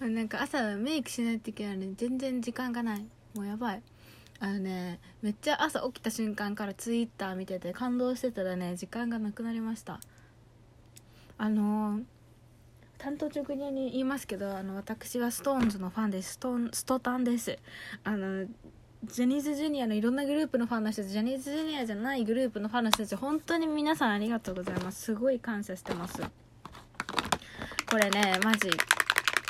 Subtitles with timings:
[0.00, 3.06] なんか朝メイクしないといけないのに全然時間がない。
[3.34, 3.82] もうやばい。
[4.40, 10.00] あのねめっちゃ朝起きた瞬間からツイッター見てて感動してたらね時間がなくなりました。
[11.38, 12.04] あのー
[12.96, 16.34] 担当直入に言いますけどあの私は SixTONES のファンです。
[16.34, 17.58] ストンストタンです。
[18.02, 18.46] あの
[19.04, 25.02] ジャニーズジュニアのいろんなグループのファンの人たちジャニーズジュニアじゃないグループのファンの人たち本当に皆さんありがとうございます。
[25.02, 26.22] すごい感謝してます。
[27.90, 28.70] これねマジ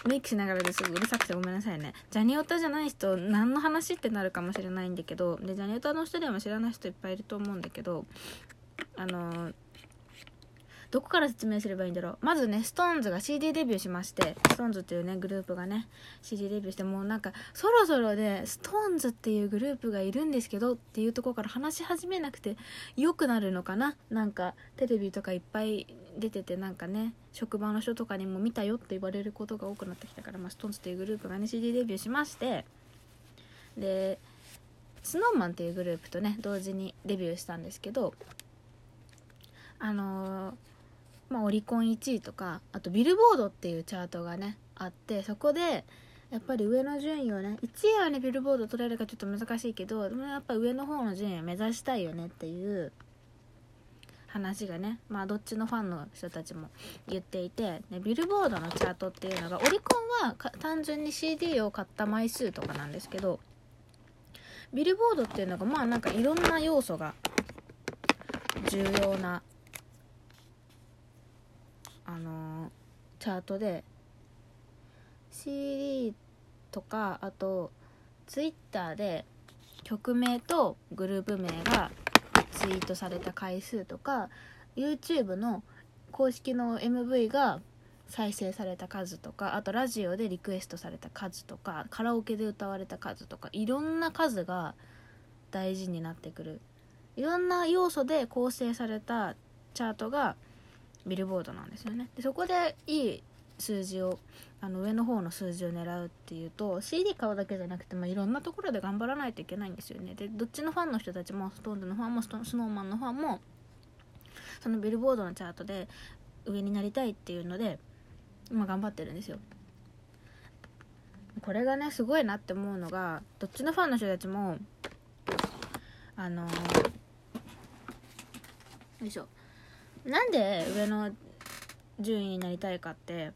[0.06, 1.94] メイクしながらですぐうるさくてごめんなさいね。
[2.10, 8.04] ジャニオタじゃない人何の話ってなるかもしれないんだけどでジャニオタの人でも知らない人いっぱいいると思うんだけど
[8.96, 9.52] あの
[10.90, 12.18] どこから説明すればいいんだろう。
[12.20, 15.88] まずね SixTONES が CD デビューしまして SixTONES っていうねグループがね
[16.22, 22.56] CD デビューしてもうなんかそろそろで SixTONES っていうグループがいるんですけどっていうところから話し始めなくて
[22.96, 23.96] 良くなるのかな。
[24.10, 32.64] なんかテレビとかいっぱい出ててなんかね職場の人とかにも見たよって言われることが多くなってきたから、まあ、SixTONES っていうグループがね CD デビューしまして
[33.76, 34.18] で
[35.02, 38.14] SnowMan っていうグループとね同時にデビューしたんですけど
[39.78, 40.54] あのー
[41.30, 45.84] まあ、オリコン1位とかあとビルボードっていうチャートがねあってそこで
[46.30, 47.68] やっぱり上の順位をね1
[47.98, 52.92] 位はねビルボード取れるかちょっと難しいけどでもやっぱ上の方の順位を目指したいよねっていう
[54.34, 56.68] 話がねまあどっちのファンの人たちも
[57.06, 63.38] 言っていて、ね、ビルボードのチャートっていうのがオリコンは単純に CD を買った枚数とかなんですけど
[64.72, 67.14] ビルボードっていうのがまあなんかいろんな要素が
[68.68, 69.40] 重要な
[72.04, 72.72] あの
[73.20, 73.84] チャートで
[75.30, 76.12] CD
[76.72, 77.70] とかあと
[78.26, 79.24] Twitter で
[79.84, 81.92] 曲名とグループ名が
[82.64, 84.30] ツイートされた回数とか
[84.74, 85.62] YouTube の
[86.10, 87.60] 公式の MV が
[88.08, 94.74] 再生された数とかあとラジオでリクエストされた数とかカラオケで歌われた数とかいろんな数が
[95.50, 96.60] 大事になってくる。
[97.16, 99.36] いろんな要素で構成された
[99.72, 100.34] チャートが
[101.06, 102.08] ビルボードなんですよね。
[102.16, 103.22] でそこでいい
[103.58, 104.18] 数字を
[104.60, 110.14] あの上の方の数字を狙うっていうと CD 買うだけじゃなくて、まあ、いろんなところで頑張らないといけないんですよね。
[110.14, 113.40] でどっちのファンの人たちも SixTONES のファンも SnowMan のファンも
[114.60, 115.88] そのビルボードのチャートで
[116.46, 117.78] 上になりたいっていうので
[118.50, 119.38] 今頑張ってるんですよ。
[121.42, 124.56] これがねすごいなって思うのがどっちのファンの人たちも
[126.16, 126.90] あのー、
[129.00, 129.26] よいしょ。
[130.06, 131.10] なんで上の
[132.00, 133.32] 順位になりたいかって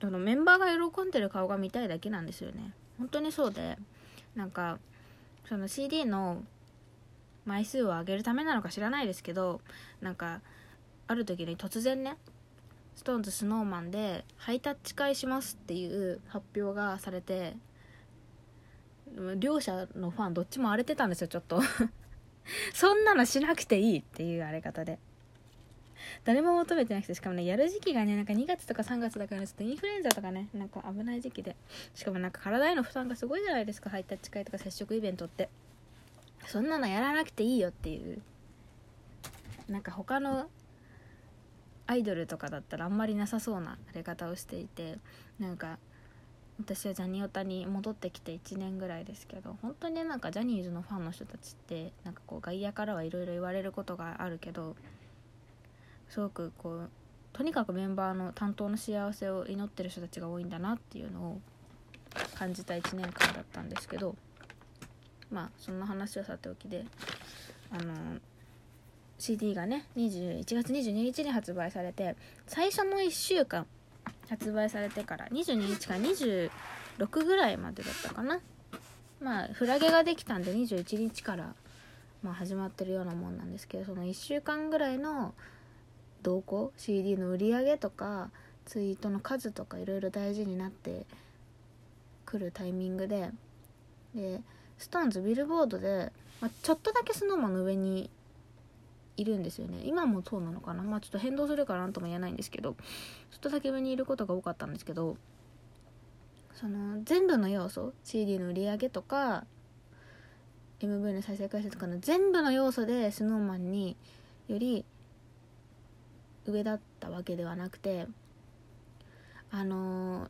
[0.00, 2.72] そのメンバーが喜んでる顔が見たいだけなんですよね。
[2.98, 3.76] 本当にそうで
[4.34, 4.78] なんか
[5.48, 6.42] その CD の
[7.44, 9.60] 枚数を上げるためなのか知らないですけど
[10.00, 10.40] なんか
[11.06, 12.16] ある時に突然ね
[12.96, 17.56] SixTONES スノーマンでハイタッチ会しますっていう発表がされて
[19.38, 21.60] 両者のファンどっちも荒れてたんですよちょっと。
[22.74, 24.98] そんなのしなくていいっていう荒れ方で。
[26.24, 31.56] 誰も求めてなくてしかもねやる時期がねなんか2月とか3月だからちょっとインフルエンザとかねなんか危ない時期で。
[31.94, 35.48] しかもなんか体への負担がすごいじゃないですかハイタッチ会とか接触イベントって。
[36.46, 38.22] そんなのやらなくていいよっていう。
[39.68, 40.48] なんか他の
[41.86, 44.98] アイドルとかだったらあんまりなさそうな荒れ方をしていて。
[45.38, 45.78] なんか
[46.60, 54.76] 私はジャニオタに戻ってきて1年ぐらいですけど本当になんかジャニーズのファンの人たちってなんかこう外野からはいろいろ言われることがあるけど
[56.10, 56.90] すごくこう
[57.32, 61.40] とにかくメンバーの担当の幸せを祈ってる人たちが多いんだなっていうのを
[62.34, 64.16] 感じた1年間だったんですけど
[65.30, 66.84] まあそんな話はさておきで
[67.70, 67.94] あの
[69.18, 72.16] CD がね21月22日に発売されて
[72.46, 73.66] 最初の1週間
[74.28, 78.40] 発売されてから22日から26ぐらいまでだったかな。
[79.20, 81.54] まあフラゲができたんで21日から、
[82.22, 85.34] まあ、始まってるようなもんなんですけどその1週間ぐらいの
[86.22, 88.30] 動向 CD の売り上げとか
[88.66, 91.06] ツイートの数とかいろいろ大事になって
[92.24, 93.30] くるタイミングで
[94.14, 94.40] で
[94.78, 98.10] SixTONES ビルボードで、まあ、ちょっとだけ SnowMan の上に
[99.16, 99.82] いるんですよね。
[99.84, 100.82] 今もそうなのかな？
[100.82, 102.72] まあちょっと変動するから何とも言えないんですけど
[103.30, 105.16] ちょっとだけ上にいることが多かったんですけど
[106.54, 109.44] その全部の要素 CD の売り上げとか
[110.80, 113.96] MV の再生回数とかの全部の要素で SnowMan に
[114.48, 114.84] より
[116.46, 118.06] 上だったわけではなくて
[119.50, 120.28] あの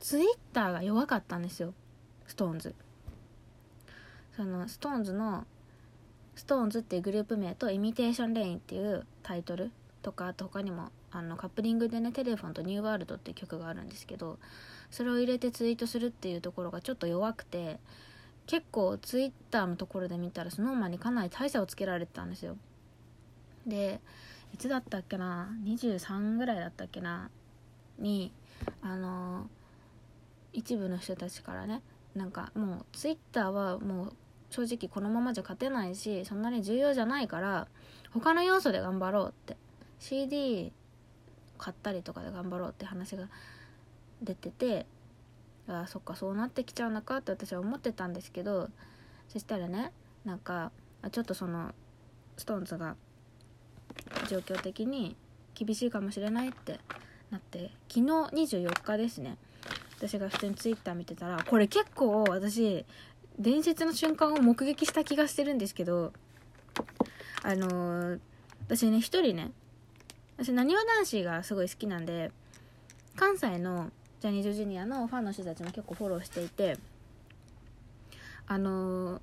[0.00, 1.72] ツイッターが弱かったんですよ。
[2.28, 2.74] SixTONES
[4.36, 5.46] その SixTONES の
[6.36, 9.70] SixTONES っていうグループ名と「イミテーションレイン」っていうタイトル
[10.02, 14.38] とかあと他にもあのカップリングでね「テレフォン」と「ニューワールド」っていう曲があるんですけど
[14.90, 17.78] それを入れてツイートするっていうところがちょっと弱くて
[18.46, 22.56] 結構ツイッターのところで見たら SnowMan にかなり大差をつけられてたんですよ。
[23.66, 24.00] で
[24.54, 27.28] いつだったっけな？23ぐらいだったっけな？
[27.98, 28.32] に
[28.82, 29.48] あの
[30.52, 31.82] 一部の人たちからね
[32.14, 34.12] なんかもうツイッターはもう
[34.50, 37.66] 正直このままじゃ勝てないしそんなに重要じゃないから
[38.12, 39.56] 他の要素で頑張ろうって。
[39.98, 40.72] CD
[41.58, 43.28] 買ったりとかで頑張ろうって話が
[44.22, 44.86] 出てて
[45.66, 48.68] あそっかそうなってきちゃうのかって私は思ってたんですけど
[49.28, 49.92] そしたらね
[50.24, 50.70] なんか
[51.10, 51.72] ちょっとその
[52.36, 52.96] SixTONES が
[54.28, 55.16] 状況的に
[55.54, 56.80] 厳しいかもしれないって
[57.30, 58.00] なって昨日
[58.56, 59.36] 24日ですね。
[59.98, 62.84] 私が普通に Twitter 見てたらこれ結構私
[63.38, 66.12] 伝説の瞬間を目撃した気がしてるんですけど
[67.42, 68.20] あのー、
[68.68, 69.52] 私ね一人ね
[70.36, 72.32] 私なにわ男子がすごい好きなんで
[73.16, 73.90] 関西の
[74.20, 76.78] ジャニーズジュニアのファンの人たちも結構フォローしていて
[78.46, 79.20] あのー、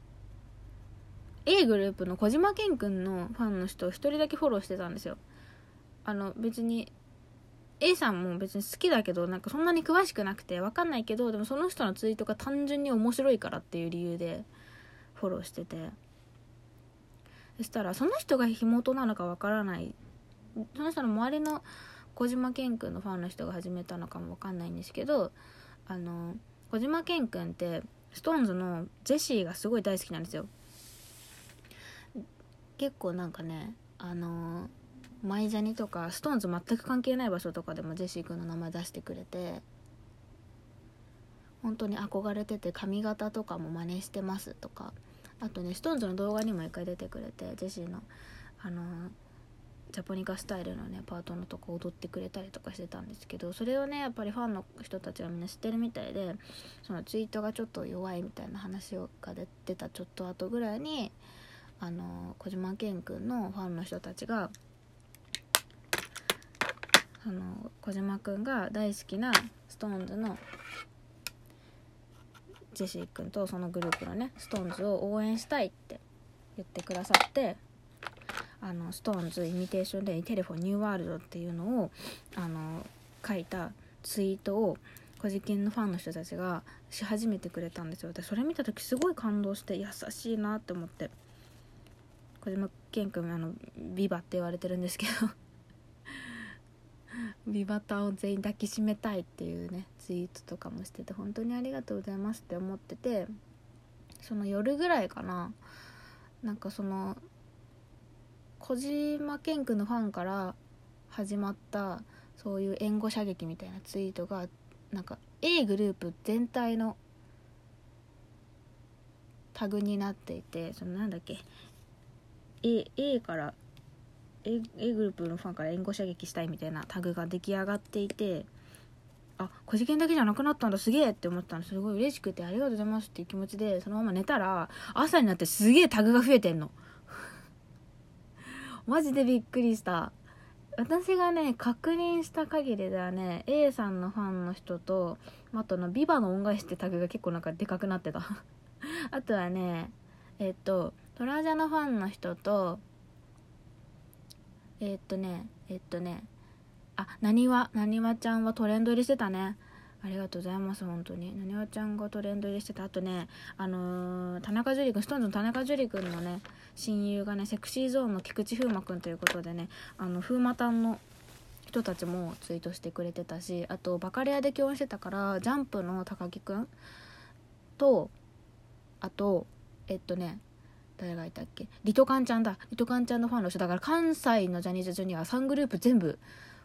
[1.45, 5.17] A グループの小島健くんのファンの人を1人だけフォローしてたんですよ。
[6.03, 6.91] あの別に
[7.79, 14.43] A さんも別に好きだけどなんかそんなに詳しくなくて分かんないけどでもその人のツイートが単純に面白いからっていう理由で
[15.15, 15.89] フォローしてて。
[17.57, 19.93] そしたらその人が火元なのか分からない。
[20.75, 21.63] その人の周りの
[22.15, 25.31] 小島健くんのファンの人が始めたのかも分かんないんですけど
[25.87, 26.35] あの
[26.71, 27.83] 小島健くんって
[28.13, 30.47] SixTONES のジェシーがすごい大好きなんですよ。
[32.81, 34.67] 結構なんかねあの
[35.23, 39.61] マイジャニとか SixTONES 全く関係ない場所とかでもジェシー君の名前出してくれて
[41.61, 44.93] 本当に憧れてて髪型とかも真似してますとか
[45.39, 48.01] あとね SixTONES の動画にも一回出てくれてジェシーの
[48.63, 48.81] あの
[49.91, 56.33] ジャポニカスタイルのねパートのとか踊ってくれたりとかしてたんですけどそれをねやっぱりファンの人たちはみんな知ってるみたいで
[56.81, 59.35] そのツイートがちょっと弱いみたいな話が
[59.67, 61.11] 出たちょっと後ぐらいに
[61.83, 64.51] あの小島健くんのファンの人たちが
[67.23, 69.31] その小島くんが大好きな
[69.67, 70.37] SixTONES の
[72.75, 75.99] ジェシー君とそのグループのね SixTONES を応援したいって
[76.55, 77.57] 言ってくださって
[78.61, 81.91] あの SixTONES イミテーションでテレフォンニューワールドっていうのを
[82.35, 82.85] あの
[83.27, 83.71] 書いた
[84.03, 84.77] ツイートを
[85.17, 86.61] 小じきんのファンの人たちが
[86.91, 88.13] し始めてくれたんですよ。
[88.13, 91.09] でそれ見た時すごい感動して優しいなって思って。
[92.41, 95.29] 小島健君あのビバって言われてるんですけど
[97.47, 103.27] ビバタを全員抱きしめたいっていうねツイートとかもしてて本当にありがとうございますって思ってて
[104.21, 105.53] その夜ぐらいかな
[106.41, 107.15] なんかその
[108.57, 110.55] 小島健君のファンから
[111.09, 112.01] 始まった
[112.37, 114.47] そういう援護射撃みたいなツイートが
[114.91, 116.97] なんか A グループ全体の
[119.53, 121.37] タグになっていてそのなんだっけ
[122.63, 123.53] A, A から
[124.43, 128.45] A, A グループのファンから援護射撃したいみたいなタグが出来上がっていて
[129.37, 131.63] あ小事件だけじゃなくなったんだすげえって思ったの。
[131.63, 136.71] すごい嬉しくてありがとうございますっていう気持ちでそのまま寝たら朝になってすげえタグが増えてんの。
[138.85, 140.11] マジでびっくりした。
[140.77, 145.17] 私がね確認した限りではね A さんのファンの人と
[145.53, 148.21] あとの「ビバの恩返し」ってタグが結構なんかでかくなってた。
[149.11, 149.91] あとはね
[150.39, 152.79] えっとトラジャのファンの人と
[154.79, 156.23] えー、っとねえー、っとね
[156.97, 159.55] あなにわなにわちゃんはトレンド入りしてたね。
[160.03, 161.37] ありがとうございます本当に。
[161.37, 162.85] なにわちゃんがトレンド入りしてた。
[162.85, 166.41] あとねあのー、田中樹君 SixTONES の田中樹君のね
[166.75, 170.97] 親友がねセクシーゾーンの菊池風磨君ということでねあの風磨たんの
[171.67, 176.67] 人たちもツイートしてくれてたしあとバカレアで共演してたからジャンプの高木くん
[177.77, 178.09] と
[178.99, 179.45] あと
[179.87, 180.39] えっとね
[181.01, 181.67] 誰がいたっけ？
[181.83, 182.59] リトカンちゃんだ。
[182.69, 186.19] リトカンちゃんのファンの人だから関西のジャニーズジュニア3グループ全部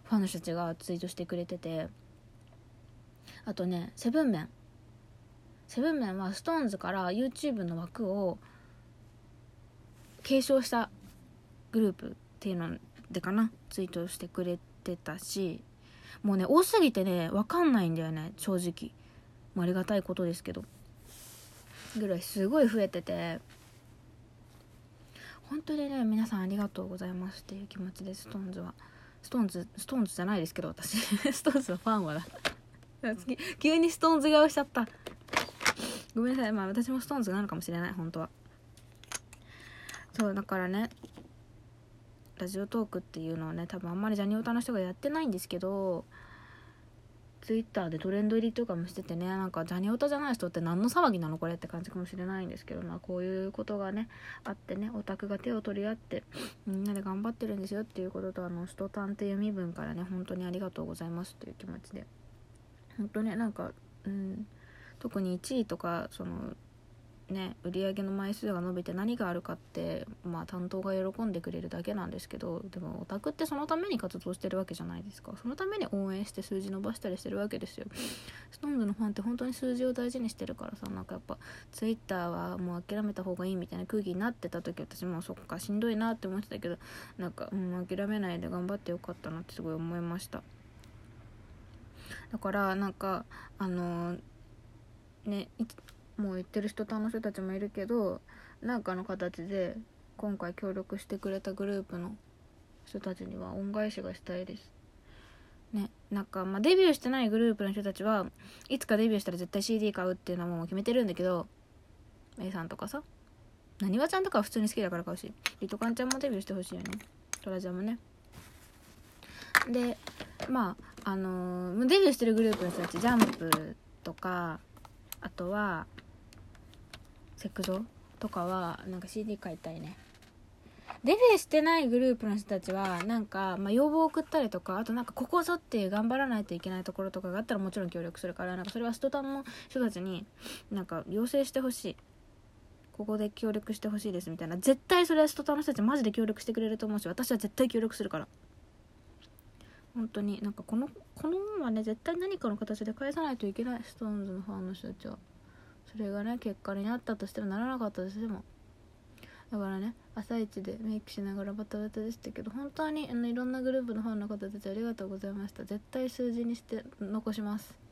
[0.04, 1.88] ファンの人たちがツイートしてくれてて。
[3.46, 4.48] あとねセブンメン。
[5.68, 8.38] セブンメンは SixTONES から YouTube の枠を
[10.22, 10.90] 継承した
[11.72, 12.76] グループっていうの
[13.10, 13.50] でかな。
[13.70, 15.62] ツイートしてくれてたし。
[16.22, 18.32] もうね多すぎてね分かんないんだよね。
[18.36, 18.90] 正直。
[19.56, 20.62] ありがたいことですけど。
[21.96, 23.40] ぐらいすごい増えてて。
[25.48, 28.74] 本当にね皆さんありがとうございますっていう気持ちです SixTONES は。
[29.22, 30.96] SixTONES SixTONES じゃないですけど私。
[31.28, 32.14] SixTONES のファンは。
[32.14, 32.26] だ
[33.58, 34.88] 急に SixTONES 顔しちゃった。
[36.14, 36.52] ごめんなさい。
[36.52, 37.92] まあ私も SixTONES なのかもしれない。
[37.92, 38.30] 本当は。
[40.18, 40.88] そうだからね
[42.38, 46.06] ラジオトークっていうのはね多分あんまりジャニオタの人がやってないんですけど
[47.46, 54.08] ツイッターでトレンド入りとかもしててねなんかジャニオタじゃない人って何の騒ぎなのこれって感じかもしれないんですけどまあこういうことがね
[54.42, 56.24] あってねオタクが手を取り合って
[56.66, 62.04] みんなで頑張ってるんですよっていうこととあの「ストタン」って読み文からね本当にありがとうございますっていう気持ちで。
[62.96, 63.70] 本当ねなんか
[64.04, 64.46] うん
[64.98, 66.56] 特に1位とかその
[67.30, 75.32] ね売り上げの枚数が伸びて何があるかってまあ担当が喜んでくれるだけなんですけどでもオタクってそのために活動してるわけじゃないですか。
[75.40, 77.86] そのために応援して数字伸ばしたりしてるわけですよ。
[78.52, 81.36] SixTONES のファンって本当に数字を大事にしてるからさなんかやっぱ
[81.72, 86.78] Twitter はもう諦めた方がいいみたいな空気になってた時私もそっかしんどいなって思ってたけど
[87.18, 90.42] なんか、うん、諦めないで頑張ってよかったなってすごい思いました。
[92.30, 93.24] だからなんか
[93.58, 94.20] あのー、
[95.26, 95.48] ね
[96.18, 98.20] もう言ってる人とあの人たちもいるけど
[98.62, 99.76] 何かの形で
[100.16, 102.14] 今回協力してくれたグループの
[102.86, 104.70] 人たちには恩返しがしたいです。
[105.72, 108.26] ね、なんか、まあ、デビューしてないグループの人たちは
[108.68, 111.48] いつかデビューしたら絶対 CD 買うっていうのはもう決めてるんだけど
[112.40, 113.02] A さんとかさ
[113.80, 116.92] なにわちゃんとかは普通に好きだから買うしリトカンちゃんもデビューしてほしいよね
[117.42, 117.98] トラジャもね
[119.68, 119.98] で
[120.48, 124.60] まああのー、デビューしてるグループの人たちジャンプとか
[125.20, 125.86] あとは
[127.36, 127.82] セクゾ
[128.18, 129.96] とかはなんか CD 買いたいね。
[131.04, 140.26] デビューしてないグループの人たちはなんか、まあ、要望を送ったりとかあとなんかここぞって頑張らないといけないところとかがあったらもちろん協力するからなんかそれはストタンの人たちに
[140.70, 141.96] なんか要請してほしい。
[142.92, 144.56] ここで協力してほしいですみたいな。
[144.56, 148.28] 絶対それはストタンの人たちマジで協力してくれると思うし私は絶対協力するから。
[149.94, 155.18] 本当になんかこのこのままね絶対何かの形で返さないといけない SixTONES のファンの人たちは。
[155.96, 158.42] それがね結果になったとしてもならなかったとしても。
[159.50, 165.64] だからね朝一でメイクしながらバタバタでしたけど本当にあのいろんなグループのファンの方たちありがとうございました。
[165.64, 167.85] 絶対数字にして残します。